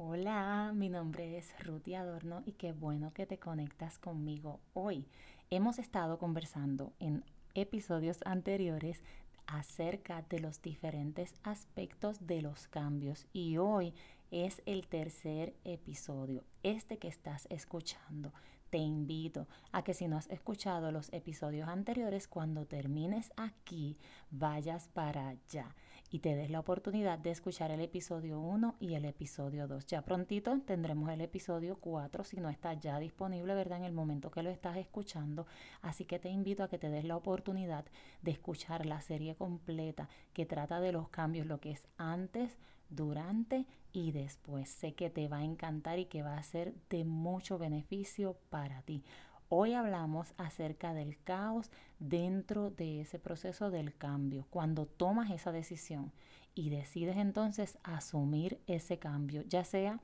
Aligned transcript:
Hola, 0.00 0.70
mi 0.76 0.88
nombre 0.88 1.38
es 1.38 1.52
Ruti 1.66 1.96
Adorno 1.96 2.44
y 2.46 2.52
qué 2.52 2.70
bueno 2.70 3.12
que 3.12 3.26
te 3.26 3.40
conectas 3.40 3.98
conmigo 3.98 4.60
hoy. 4.72 5.08
Hemos 5.50 5.80
estado 5.80 6.18
conversando 6.18 6.92
en 7.00 7.24
episodios 7.54 8.20
anteriores 8.24 9.02
acerca 9.48 10.22
de 10.22 10.38
los 10.38 10.62
diferentes 10.62 11.34
aspectos 11.42 12.24
de 12.28 12.42
los 12.42 12.68
cambios 12.68 13.26
y 13.32 13.56
hoy 13.56 13.92
es 14.30 14.62
el 14.66 14.86
tercer 14.86 15.56
episodio, 15.64 16.44
este 16.62 16.98
que 16.98 17.08
estás 17.08 17.48
escuchando. 17.50 18.32
Te 18.70 18.78
invito 18.78 19.48
a 19.72 19.82
que 19.82 19.94
si 19.94 20.06
no 20.06 20.16
has 20.16 20.28
escuchado 20.28 20.92
los 20.92 21.12
episodios 21.12 21.68
anteriores, 21.68 22.28
cuando 22.28 22.66
termines 22.66 23.32
aquí, 23.36 23.98
vayas 24.30 24.86
para 24.90 25.30
allá 25.30 25.74
y 26.10 26.20
te 26.20 26.34
des 26.34 26.50
la 26.50 26.60
oportunidad 26.60 27.18
de 27.18 27.30
escuchar 27.30 27.70
el 27.70 27.80
episodio 27.80 28.40
1 28.40 28.76
y 28.80 28.94
el 28.94 29.04
episodio 29.04 29.68
2. 29.68 29.86
Ya 29.86 30.02
prontito 30.02 30.58
tendremos 30.64 31.10
el 31.10 31.20
episodio 31.20 31.76
4 31.76 32.24
si 32.24 32.40
no 32.40 32.48
está 32.48 32.74
ya 32.74 32.98
disponible, 32.98 33.54
¿verdad? 33.54 33.78
En 33.78 33.84
el 33.84 33.92
momento 33.92 34.30
que 34.30 34.42
lo 34.42 34.50
estás 34.50 34.76
escuchando. 34.76 35.46
Así 35.82 36.04
que 36.04 36.18
te 36.18 36.30
invito 36.30 36.62
a 36.62 36.68
que 36.68 36.78
te 36.78 36.88
des 36.88 37.04
la 37.04 37.16
oportunidad 37.16 37.84
de 38.22 38.30
escuchar 38.30 38.86
la 38.86 39.00
serie 39.00 39.34
completa 39.34 40.08
que 40.32 40.46
trata 40.46 40.80
de 40.80 40.92
los 40.92 41.08
cambios, 41.08 41.46
lo 41.46 41.60
que 41.60 41.72
es 41.72 41.86
antes, 41.96 42.58
durante 42.90 43.66
y 43.92 44.12
después. 44.12 44.68
Sé 44.68 44.94
que 44.94 45.10
te 45.10 45.28
va 45.28 45.38
a 45.38 45.44
encantar 45.44 45.98
y 45.98 46.06
que 46.06 46.22
va 46.22 46.36
a 46.36 46.42
ser 46.42 46.74
de 46.88 47.04
mucho 47.04 47.58
beneficio 47.58 48.38
para 48.48 48.82
ti. 48.82 49.02
Hoy 49.50 49.72
hablamos 49.72 50.34
acerca 50.36 50.92
del 50.92 51.18
caos 51.22 51.70
dentro 51.98 52.68
de 52.68 53.00
ese 53.00 53.18
proceso 53.18 53.70
del 53.70 53.96
cambio, 53.96 54.46
cuando 54.50 54.84
tomas 54.84 55.30
esa 55.30 55.52
decisión 55.52 56.12
y 56.54 56.68
decides 56.68 57.16
entonces 57.16 57.78
asumir 57.82 58.60
ese 58.66 58.98
cambio, 58.98 59.42
ya 59.48 59.64
sea 59.64 60.00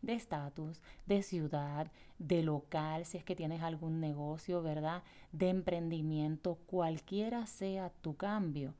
de 0.00 0.14
estatus, 0.14 0.80
de 1.04 1.22
ciudad, 1.22 1.92
de 2.18 2.42
local, 2.42 3.04
si 3.04 3.18
es 3.18 3.24
que 3.24 3.36
tienes 3.36 3.60
algún 3.60 4.00
negocio, 4.00 4.62
¿verdad? 4.62 5.02
De 5.30 5.50
emprendimiento, 5.50 6.54
cualquiera 6.66 7.44
sea 7.46 7.90
tu 8.00 8.16
cambio, 8.16 8.72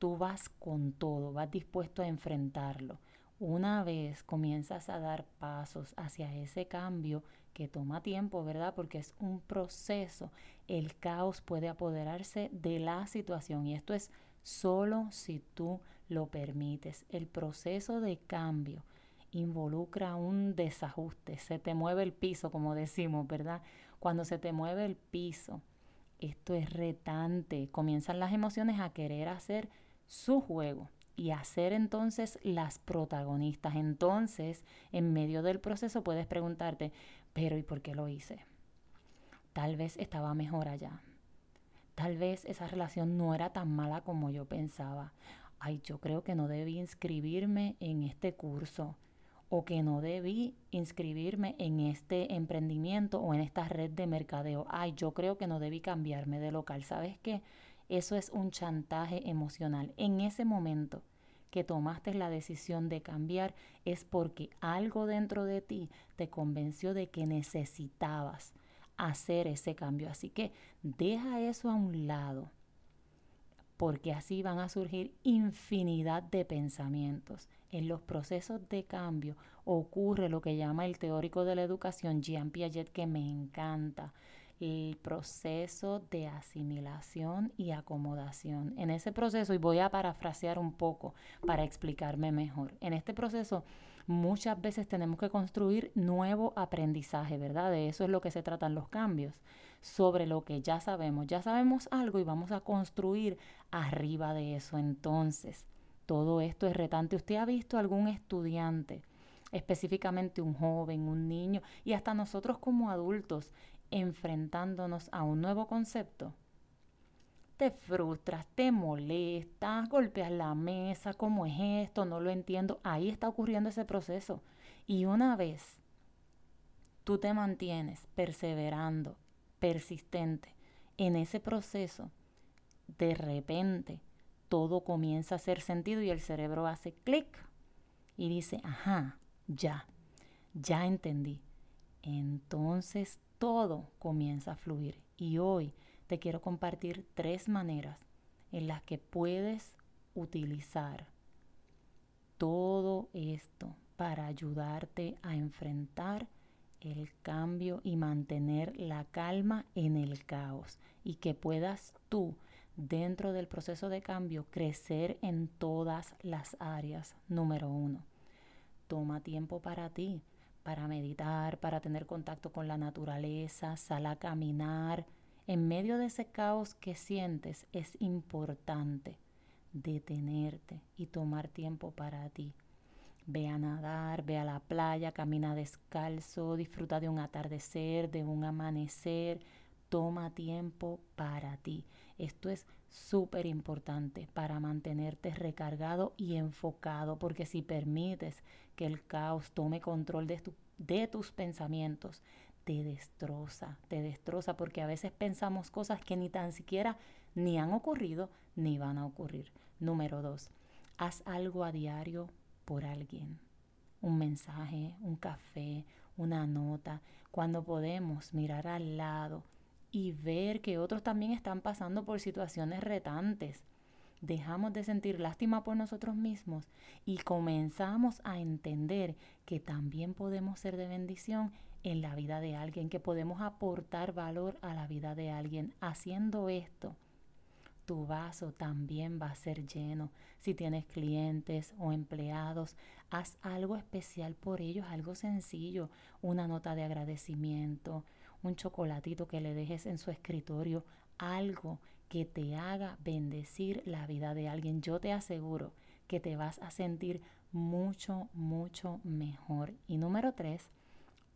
tú 0.00 0.16
vas 0.16 0.48
con 0.48 0.90
todo, 0.90 1.32
vas 1.32 1.52
dispuesto 1.52 2.02
a 2.02 2.08
enfrentarlo. 2.08 2.98
Una 3.44 3.82
vez 3.82 4.22
comienzas 4.22 4.88
a 4.88 5.00
dar 5.00 5.24
pasos 5.40 5.94
hacia 5.96 6.32
ese 6.32 6.68
cambio 6.68 7.24
que 7.52 7.66
toma 7.66 8.00
tiempo, 8.00 8.44
¿verdad? 8.44 8.72
Porque 8.72 8.98
es 8.98 9.16
un 9.18 9.40
proceso, 9.40 10.30
el 10.68 10.96
caos 10.96 11.40
puede 11.40 11.68
apoderarse 11.68 12.50
de 12.52 12.78
la 12.78 13.08
situación 13.08 13.66
y 13.66 13.74
esto 13.74 13.94
es 13.94 14.12
solo 14.44 15.08
si 15.10 15.42
tú 15.54 15.80
lo 16.08 16.26
permites. 16.26 17.04
El 17.08 17.26
proceso 17.26 18.00
de 18.00 18.16
cambio 18.16 18.84
involucra 19.32 20.14
un 20.14 20.54
desajuste, 20.54 21.36
se 21.38 21.58
te 21.58 21.74
mueve 21.74 22.04
el 22.04 22.12
piso, 22.12 22.52
como 22.52 22.76
decimos, 22.76 23.26
¿verdad? 23.26 23.60
Cuando 23.98 24.24
se 24.24 24.38
te 24.38 24.52
mueve 24.52 24.84
el 24.84 24.94
piso, 24.94 25.60
esto 26.20 26.54
es 26.54 26.72
retante, 26.72 27.68
comienzan 27.72 28.20
las 28.20 28.32
emociones 28.32 28.78
a 28.78 28.90
querer 28.90 29.26
hacer 29.26 29.68
su 30.06 30.40
juego 30.40 30.90
y 31.16 31.30
hacer 31.30 31.72
entonces 31.72 32.38
las 32.42 32.78
protagonistas. 32.78 33.76
Entonces, 33.76 34.64
en 34.92 35.12
medio 35.12 35.42
del 35.42 35.60
proceso 35.60 36.02
puedes 36.02 36.26
preguntarte, 36.26 36.92
pero 37.32 37.56
¿y 37.56 37.62
por 37.62 37.80
qué 37.80 37.94
lo 37.94 38.08
hice? 38.08 38.44
Tal 39.52 39.76
vez 39.76 39.96
estaba 39.98 40.34
mejor 40.34 40.68
allá. 40.68 41.02
Tal 41.94 42.16
vez 42.16 42.44
esa 42.46 42.66
relación 42.66 43.18
no 43.18 43.34
era 43.34 43.52
tan 43.52 43.74
mala 43.74 44.00
como 44.00 44.30
yo 44.30 44.46
pensaba. 44.46 45.12
Ay, 45.58 45.80
yo 45.84 45.98
creo 46.00 46.24
que 46.24 46.34
no 46.34 46.48
debí 46.48 46.78
inscribirme 46.78 47.76
en 47.80 48.02
este 48.02 48.34
curso 48.34 48.96
o 49.48 49.66
que 49.66 49.82
no 49.82 50.00
debí 50.00 50.54
inscribirme 50.70 51.54
en 51.58 51.78
este 51.78 52.34
emprendimiento 52.34 53.20
o 53.20 53.34
en 53.34 53.40
esta 53.40 53.68
red 53.68 53.90
de 53.90 54.06
mercadeo. 54.06 54.64
Ay, 54.70 54.94
yo 54.96 55.12
creo 55.12 55.36
que 55.36 55.46
no 55.46 55.60
debí 55.60 55.80
cambiarme 55.80 56.40
de 56.40 56.50
local. 56.50 56.82
¿Sabes 56.84 57.18
qué? 57.18 57.42
Eso 57.92 58.16
es 58.16 58.30
un 58.30 58.50
chantaje 58.50 59.28
emocional. 59.28 59.92
En 59.98 60.22
ese 60.22 60.46
momento 60.46 61.02
que 61.50 61.62
tomaste 61.62 62.14
la 62.14 62.30
decisión 62.30 62.88
de 62.88 63.02
cambiar 63.02 63.54
es 63.84 64.04
porque 64.04 64.48
algo 64.62 65.04
dentro 65.04 65.44
de 65.44 65.60
ti 65.60 65.90
te 66.16 66.30
convenció 66.30 66.94
de 66.94 67.10
que 67.10 67.26
necesitabas 67.26 68.54
hacer 68.96 69.46
ese 69.46 69.74
cambio. 69.74 70.08
Así 70.08 70.30
que 70.30 70.52
deja 70.82 71.38
eso 71.40 71.68
a 71.68 71.74
un 71.74 72.06
lado 72.06 72.50
porque 73.76 74.14
así 74.14 74.42
van 74.42 74.58
a 74.58 74.70
surgir 74.70 75.12
infinidad 75.22 76.22
de 76.22 76.46
pensamientos. 76.46 77.50
En 77.72 77.88
los 77.88 78.00
procesos 78.00 78.66
de 78.70 78.84
cambio 78.84 79.36
ocurre 79.66 80.30
lo 80.30 80.40
que 80.40 80.56
llama 80.56 80.86
el 80.86 80.98
teórico 80.98 81.44
de 81.44 81.56
la 81.56 81.62
educación 81.62 82.22
Jean 82.22 82.50
Piaget, 82.52 82.90
que 82.90 83.06
me 83.06 83.28
encanta, 83.28 84.14
el 84.62 84.96
proceso 84.96 86.04
de 86.12 86.28
asimilación 86.28 87.52
y 87.56 87.72
acomodación. 87.72 88.74
En 88.78 88.90
ese 88.90 89.10
proceso, 89.10 89.52
y 89.54 89.58
voy 89.58 89.80
a 89.80 89.90
parafrasear 89.90 90.56
un 90.60 90.72
poco 90.72 91.14
para 91.44 91.64
explicarme 91.64 92.30
mejor, 92.30 92.72
en 92.80 92.92
este 92.92 93.12
proceso 93.12 93.64
muchas 94.06 94.60
veces 94.60 94.86
tenemos 94.86 95.18
que 95.18 95.30
construir 95.30 95.90
nuevo 95.96 96.52
aprendizaje, 96.54 97.38
¿verdad? 97.38 97.72
De 97.72 97.88
eso 97.88 98.04
es 98.04 98.10
lo 98.10 98.20
que 98.20 98.30
se 98.30 98.44
tratan 98.44 98.76
los 98.76 98.88
cambios, 98.88 99.34
sobre 99.80 100.26
lo 100.26 100.44
que 100.44 100.62
ya 100.62 100.78
sabemos. 100.78 101.26
Ya 101.26 101.42
sabemos 101.42 101.88
algo 101.90 102.20
y 102.20 102.24
vamos 102.24 102.52
a 102.52 102.60
construir 102.60 103.38
arriba 103.72 104.32
de 104.32 104.54
eso. 104.54 104.78
Entonces, 104.78 105.66
todo 106.06 106.40
esto 106.40 106.68
es 106.68 106.76
retante. 106.76 107.16
¿Usted 107.16 107.34
ha 107.34 107.46
visto 107.46 107.78
algún 107.78 108.06
estudiante? 108.06 109.02
específicamente 109.52 110.40
un 110.40 110.54
joven, 110.54 111.02
un 111.02 111.28
niño 111.28 111.60
y 111.84 111.92
hasta 111.92 112.14
nosotros 112.14 112.58
como 112.58 112.90
adultos 112.90 113.52
enfrentándonos 113.92 115.08
a 115.12 115.22
un 115.22 115.40
nuevo 115.40 115.68
concepto, 115.68 116.34
te 117.56 117.70
frustras, 117.70 118.46
te 118.56 118.72
molestas, 118.72 119.88
golpeas 119.88 120.32
la 120.32 120.54
mesa, 120.56 121.14
¿cómo 121.14 121.46
es 121.46 121.54
esto? 121.86 122.04
No 122.04 122.18
lo 122.18 122.30
entiendo. 122.30 122.80
Ahí 122.82 123.08
está 123.08 123.28
ocurriendo 123.28 123.68
ese 123.68 123.84
proceso. 123.84 124.42
Y 124.86 125.04
una 125.04 125.36
vez 125.36 125.78
tú 127.04 127.18
te 127.18 127.32
mantienes 127.34 128.08
perseverando, 128.16 129.16
persistente 129.60 130.54
en 130.96 131.14
ese 131.14 131.38
proceso, 131.38 132.10
de 132.98 133.14
repente 133.14 134.00
todo 134.48 134.82
comienza 134.82 135.34
a 135.34 135.36
hacer 135.36 135.60
sentido 135.60 136.02
y 136.02 136.10
el 136.10 136.20
cerebro 136.20 136.66
hace 136.66 136.92
clic 137.04 137.26
y 138.16 138.28
dice, 138.28 138.60
ajá, 138.64 139.18
ya, 139.46 139.86
ya 140.52 140.84
entendí. 140.84 141.40
Entonces 142.02 143.20
todo 143.42 143.88
comienza 143.98 144.52
a 144.52 144.56
fluir. 144.56 145.00
Y 145.16 145.38
hoy 145.38 145.72
te 146.06 146.20
quiero 146.20 146.40
compartir 146.40 147.08
tres 147.14 147.48
maneras 147.48 147.98
en 148.52 148.68
las 148.68 148.84
que 148.84 148.98
puedes 148.98 149.74
utilizar 150.14 151.08
todo 152.38 153.08
esto 153.12 153.74
para 153.96 154.26
ayudarte 154.26 155.16
a 155.22 155.34
enfrentar 155.34 156.28
el 156.80 157.10
cambio 157.22 157.80
y 157.82 157.96
mantener 157.96 158.76
la 158.76 159.06
calma 159.06 159.66
en 159.74 159.96
el 159.96 160.24
caos 160.24 160.78
y 161.02 161.16
que 161.16 161.34
puedas 161.34 161.94
tú 162.08 162.36
dentro 162.76 163.32
del 163.32 163.48
proceso 163.48 163.88
de 163.88 164.02
cambio 164.02 164.46
crecer 164.52 165.18
en 165.20 165.48
todas 165.48 166.14
las 166.22 166.56
áreas. 166.60 167.16
Número 167.26 167.68
uno, 167.68 168.04
toma 168.86 169.18
tiempo 169.18 169.58
para 169.58 169.90
ti 169.90 170.22
para 170.62 170.88
meditar, 170.88 171.58
para 171.58 171.80
tener 171.80 172.06
contacto 172.06 172.52
con 172.52 172.68
la 172.68 172.76
naturaleza, 172.76 173.76
sal 173.76 174.06
a 174.06 174.16
caminar. 174.16 175.04
En 175.46 175.68
medio 175.68 175.98
de 175.98 176.06
ese 176.06 176.26
caos 176.26 176.74
que 176.74 176.94
sientes 176.94 177.66
es 177.72 177.96
importante 178.00 179.16
detenerte 179.72 180.80
y 180.96 181.06
tomar 181.06 181.48
tiempo 181.48 181.90
para 181.90 182.28
ti. 182.30 182.52
Ve 183.26 183.48
a 183.48 183.58
nadar, 183.58 184.24
ve 184.24 184.38
a 184.38 184.44
la 184.44 184.60
playa, 184.60 185.12
camina 185.12 185.54
descalzo, 185.54 186.56
disfruta 186.56 187.00
de 187.00 187.08
un 187.08 187.18
atardecer, 187.18 188.10
de 188.10 188.24
un 188.24 188.44
amanecer, 188.44 189.40
toma 189.92 190.30
tiempo 190.30 191.00
para 191.16 191.58
ti. 191.58 191.84
Esto 192.16 192.48
es 192.48 192.64
súper 192.88 193.44
importante 193.44 194.26
para 194.32 194.58
mantenerte 194.58 195.34
recargado 195.34 196.14
y 196.16 196.36
enfocado, 196.36 197.18
porque 197.18 197.44
si 197.44 197.60
permites 197.60 198.42
que 198.74 198.86
el 198.86 199.04
caos 199.04 199.50
tome 199.50 199.82
control 199.82 200.26
de, 200.26 200.40
de 200.78 201.08
tus 201.08 201.30
pensamientos, 201.30 202.22
te 202.64 202.82
destroza, 202.82 203.76
te 203.88 204.00
destroza, 204.00 204.56
porque 204.56 204.80
a 204.80 204.86
veces 204.86 205.12
pensamos 205.12 205.70
cosas 205.70 206.02
que 206.02 206.16
ni 206.16 206.30
tan 206.30 206.54
siquiera 206.54 206.96
ni 207.34 207.58
han 207.58 207.74
ocurrido 207.74 208.30
ni 208.56 208.78
van 208.78 208.96
a 208.96 209.04
ocurrir. 209.04 209.52
Número 209.78 210.22
dos, 210.22 210.48
haz 210.96 211.22
algo 211.26 211.64
a 211.64 211.70
diario 211.70 212.30
por 212.64 212.86
alguien 212.86 213.38
un 214.00 214.18
mensaje, 214.18 214.96
un 215.02 215.16
café, 215.16 215.84
una 216.16 216.46
nota, 216.46 217.02
cuando 217.30 217.62
podemos 217.62 218.34
mirar 218.34 218.66
al 218.66 218.96
lado 218.96 219.44
y 219.92 220.12
ver 220.12 220.62
que 220.62 220.78
otros 220.78 221.02
también 221.02 221.32
están 221.32 221.60
pasando 221.60 222.04
por 222.04 222.18
situaciones 222.18 222.82
retantes. 222.82 223.62
dejamos 224.22 224.72
de 224.72 224.84
sentir 224.84 225.18
lástima 225.18 225.64
por 225.64 225.76
nosotros 225.76 226.14
mismos 226.14 226.68
y 227.04 227.18
comenzamos 227.18 228.20
a 228.22 228.38
entender 228.38 229.16
que 229.44 229.58
también 229.58 230.14
podemos 230.14 230.60
ser 230.60 230.76
de 230.76 230.86
bendición 230.86 231.52
en 231.82 232.02
la 232.02 232.14
vida 232.14 232.40
de 232.40 232.54
alguien, 232.54 232.88
que 232.88 233.00
podemos 233.00 233.42
aportar 233.42 234.12
valor 234.14 234.58
a 234.62 234.74
la 234.74 234.86
vida 234.86 235.16
de 235.16 235.30
alguien. 235.30 235.74
Haciendo 235.80 236.48
esto, 236.48 236.94
tu 237.84 238.06
vaso 238.06 238.52
también 238.52 239.18
va 239.20 239.26
a 239.26 239.34
ser 239.34 239.66
lleno. 239.66 240.10
Si 240.38 240.54
tienes 240.54 240.86
clientes 240.86 241.74
o 241.78 241.92
empleados, 241.92 242.76
haz 243.10 243.36
algo 243.42 243.76
especial 243.76 244.34
por 244.34 244.60
ellos, 244.60 244.86
algo 244.88 245.14
sencillo, 245.16 245.90
una 246.20 246.46
nota 246.46 246.74
de 246.76 246.84
agradecimiento, 246.84 248.04
un 248.42 248.56
chocolatito 248.56 249.28
que 249.28 249.40
le 249.40 249.54
dejes 249.54 249.86
en 249.86 249.98
su 249.98 250.10
escritorio, 250.10 250.84
algo 251.18 251.78
que 252.08 252.24
te 252.24 252.56
haga 252.56 252.98
bendecir 253.02 253.82
la 253.86 254.06
vida 254.06 254.34
de 254.34 254.48
alguien. 254.48 254.82
Yo 254.82 255.00
te 255.00 255.12
aseguro 255.12 255.72
que 256.06 256.20
te 256.20 256.36
vas 256.36 256.58
a 256.58 256.70
sentir 256.70 257.22
mucho, 257.52 258.28
mucho 258.34 259.00
mejor. 259.04 259.72
Y 259.86 259.96
número 259.96 260.32
tres, 260.32 260.68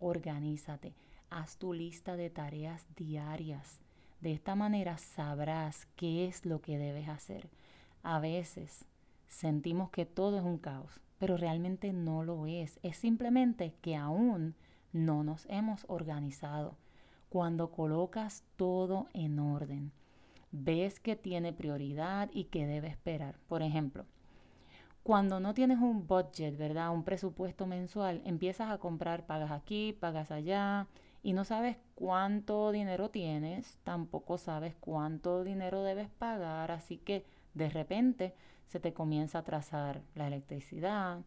organízate. 0.00 0.94
Haz 1.31 1.56
tu 1.56 1.73
lista 1.73 2.17
de 2.17 2.31
tareas 2.31 2.87
diarias. 2.97 3.81
De 4.20 4.32
esta 4.32 4.55
manera 4.55 4.99
sabrás 4.99 5.87
qué 5.97 6.26
es 6.26 6.44
lo 6.44 6.61
que 6.61 6.79
debes 6.79 7.09
hacer. 7.09 7.49
A 8.02 8.19
veces 8.20 8.85
sentimos 9.29 9.91
que 9.91 10.06
todo 10.06 10.38
es 10.38 10.44
un 10.44 10.59
caos, 10.59 11.00
pero 11.19 11.37
realmente 11.37 11.93
no 11.93 12.25
lo 12.25 12.47
es. 12.47 12.79
Es 12.82 12.97
simplemente 12.97 13.75
que 13.82 13.97
aún 13.97 14.55
no 14.93 15.25
nos 15.25 15.47
hemos 15.50 15.85
organizado. 15.88 16.76
Cuando 17.28 17.70
colocas 17.70 18.44
todo 18.56 19.08
en 19.12 19.38
orden, 19.38 19.93
ves 20.52 21.00
que 21.00 21.17
tiene 21.17 21.52
prioridad 21.52 22.31
y 22.32 22.44
que 22.44 22.67
debe 22.67 22.88
esperar. 22.88 23.38
Por 23.49 23.62
ejemplo, 23.62 24.06
cuando 25.02 25.38
no 25.38 25.55
tienes 25.55 25.78
un 25.78 26.06
budget, 26.06 26.56
¿verdad? 26.56 26.93
Un 26.93 27.05
presupuesto 27.05 27.67
mensual, 27.67 28.23
empiezas 28.25 28.70
a 28.70 28.78
comprar, 28.78 29.26
pagas 29.26 29.50
aquí, 29.50 29.93
pagas 29.93 30.31
allá, 30.31 30.88
y 31.23 31.32
no 31.32 31.44
sabes 31.44 31.76
cuánto 31.94 32.70
dinero 32.73 33.11
tienes, 33.11 33.78
tampoco 33.82 34.38
sabes 34.38 34.75
cuánto 34.78 35.44
dinero 35.44 35.82
debes 35.82 36.08
pagar, 36.08 36.70
así 36.70 36.99
que 36.99 37.25
de 37.55 37.69
repente 37.69 38.34
se 38.67 38.81
te 38.81 38.93
comienza 38.93 39.38
a 39.38 39.44
trazar 39.44 40.02
la 40.14 40.26
electricidad, 40.28 41.20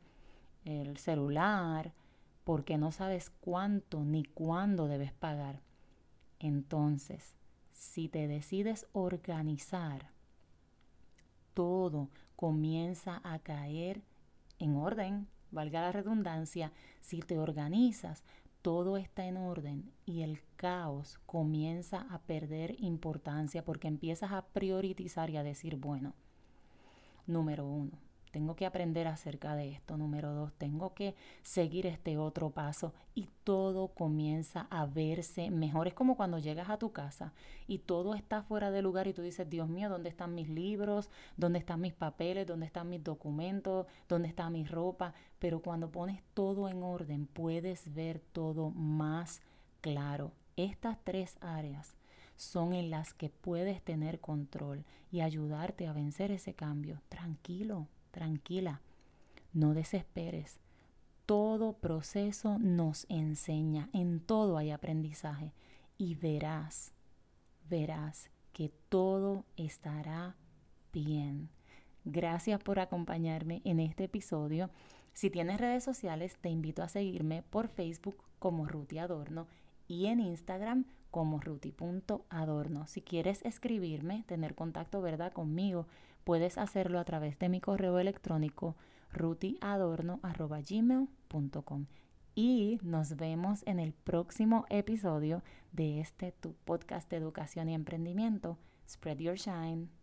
el 0.65 0.97
celular, 0.97 1.91
porque 2.43 2.77
no 2.77 2.91
sabes 2.91 3.29
cuánto 3.41 4.03
ni 4.03 4.23
cuándo 4.23 4.87
debes 4.87 5.11
pagar. 5.11 5.59
Entonces, 6.39 7.35
si 7.73 8.09
te 8.09 8.27
decides 8.27 8.87
organizar, 8.93 10.11
todo 11.53 12.09
comienza 12.35 13.21
a 13.23 13.39
caer 13.39 14.01
en 14.59 14.75
orden, 14.75 15.27
valga 15.51 15.81
la 15.81 15.91
redundancia, 15.91 16.71
si 17.01 17.19
te 17.19 17.37
organizas, 17.37 18.23
todo 18.61 18.97
está 18.97 19.25
en 19.25 19.37
orden 19.37 19.91
y 20.05 20.21
el 20.21 20.41
caos 20.55 21.19
comienza 21.25 22.05
a 22.09 22.19
perder 22.19 22.75
importancia 22.79 23.63
porque 23.63 23.87
empiezas 23.87 24.31
a 24.31 24.45
priorizar 24.47 25.29
y 25.29 25.37
a 25.37 25.43
decir, 25.43 25.77
bueno, 25.77 26.13
número 27.25 27.65
uno, 27.65 27.91
tengo 28.31 28.55
que 28.55 28.65
aprender 28.65 29.07
acerca 29.07 29.55
de 29.55 29.71
esto. 29.71 29.97
Número 29.97 30.33
dos, 30.33 30.53
tengo 30.53 30.93
que 30.93 31.15
seguir 31.41 31.85
este 31.85 32.17
otro 32.17 32.51
paso 32.51 32.93
y 33.15 33.29
todo 33.43 33.89
comienza 33.89 34.67
a 34.69 34.85
verse 34.85 35.49
mejor. 35.51 35.87
Es 35.87 35.93
como 35.93 36.15
cuando 36.15 36.39
llegas 36.39 36.69
a 36.69 36.77
tu 36.77 36.91
casa 36.91 37.33
y 37.67 37.79
todo 37.79 38.15
está 38.15 38.43
fuera 38.43 38.71
de 38.71 38.81
lugar 38.81 39.07
y 39.07 39.13
tú 39.13 39.21
dices, 39.21 39.49
Dios 39.49 39.67
mío, 39.67 39.89
¿dónde 39.89 40.09
están 40.09 40.35
mis 40.35 40.49
libros? 40.49 41.09
¿Dónde 41.37 41.59
están 41.59 41.81
mis 41.81 41.93
papeles? 41.93 42.47
¿Dónde 42.47 42.65
están 42.65 42.89
mis 42.89 43.03
documentos? 43.03 43.87
¿Dónde 44.07 44.27
está 44.27 44.49
mi 44.49 44.65
ropa? 44.65 45.13
Pero 45.39 45.61
cuando 45.61 45.91
pones 45.91 46.21
todo 46.33 46.69
en 46.69 46.83
orden, 46.83 47.25
puedes 47.25 47.93
ver 47.93 48.19
todo 48.19 48.69
más 48.71 49.41
claro. 49.81 50.31
Estas 50.55 50.97
tres 51.03 51.37
áreas 51.41 51.95
son 52.35 52.73
en 52.73 52.89
las 52.89 53.13
que 53.13 53.29
puedes 53.29 53.81
tener 53.81 54.21
control 54.21 54.85
y 55.11 55.21
ayudarte 55.21 55.87
a 55.87 55.93
vencer 55.93 56.31
ese 56.31 56.53
cambio. 56.53 57.01
Tranquilo, 57.09 57.87
tranquila, 58.11 58.81
no 59.53 59.73
desesperes. 59.73 60.59
Todo 61.25 61.73
proceso 61.73 62.57
nos 62.59 63.05
enseña, 63.09 63.89
en 63.93 64.19
todo 64.19 64.57
hay 64.57 64.71
aprendizaje 64.71 65.53
y 65.97 66.15
verás, 66.15 66.93
verás 67.69 68.29
que 68.53 68.71
todo 68.89 69.45
estará 69.57 70.35
bien. 70.91 71.49
Gracias 72.05 72.59
por 72.61 72.79
acompañarme 72.79 73.61
en 73.65 73.79
este 73.79 74.05
episodio. 74.05 74.69
Si 75.13 75.29
tienes 75.29 75.59
redes 75.59 75.83
sociales, 75.83 76.37
te 76.41 76.49
invito 76.49 76.81
a 76.81 76.89
seguirme 76.89 77.43
por 77.43 77.67
Facebook 77.67 78.17
como 78.39 78.65
Ruti 78.65 78.97
Adorno 78.97 79.47
y 79.87 80.05
en 80.07 80.19
Instagram 80.19 80.85
como 81.11 81.39
ruti.adorno. 81.39 82.87
Si 82.87 83.01
quieres 83.01 83.43
escribirme, 83.43 84.23
tener 84.27 84.55
contacto 84.55 85.01
verdad 85.01 85.33
conmigo, 85.33 85.87
puedes 86.23 86.57
hacerlo 86.57 86.99
a 86.99 87.05
través 87.05 87.37
de 87.39 87.49
mi 87.49 87.61
correo 87.61 87.99
electrónico 87.99 88.75
rutiadorno.gmail.com 89.11 91.85
y 92.35 92.79
nos 92.83 93.17
vemos 93.17 93.63
en 93.65 93.79
el 93.79 93.91
próximo 93.91 94.65
episodio 94.69 95.43
de 95.71 95.99
este 95.99 96.31
tu 96.31 96.53
podcast 96.65 97.09
de 97.09 97.17
educación 97.17 97.69
y 97.69 97.73
emprendimiento. 97.73 98.59
Spread 98.87 99.17
your 99.17 99.35
shine. 99.35 99.98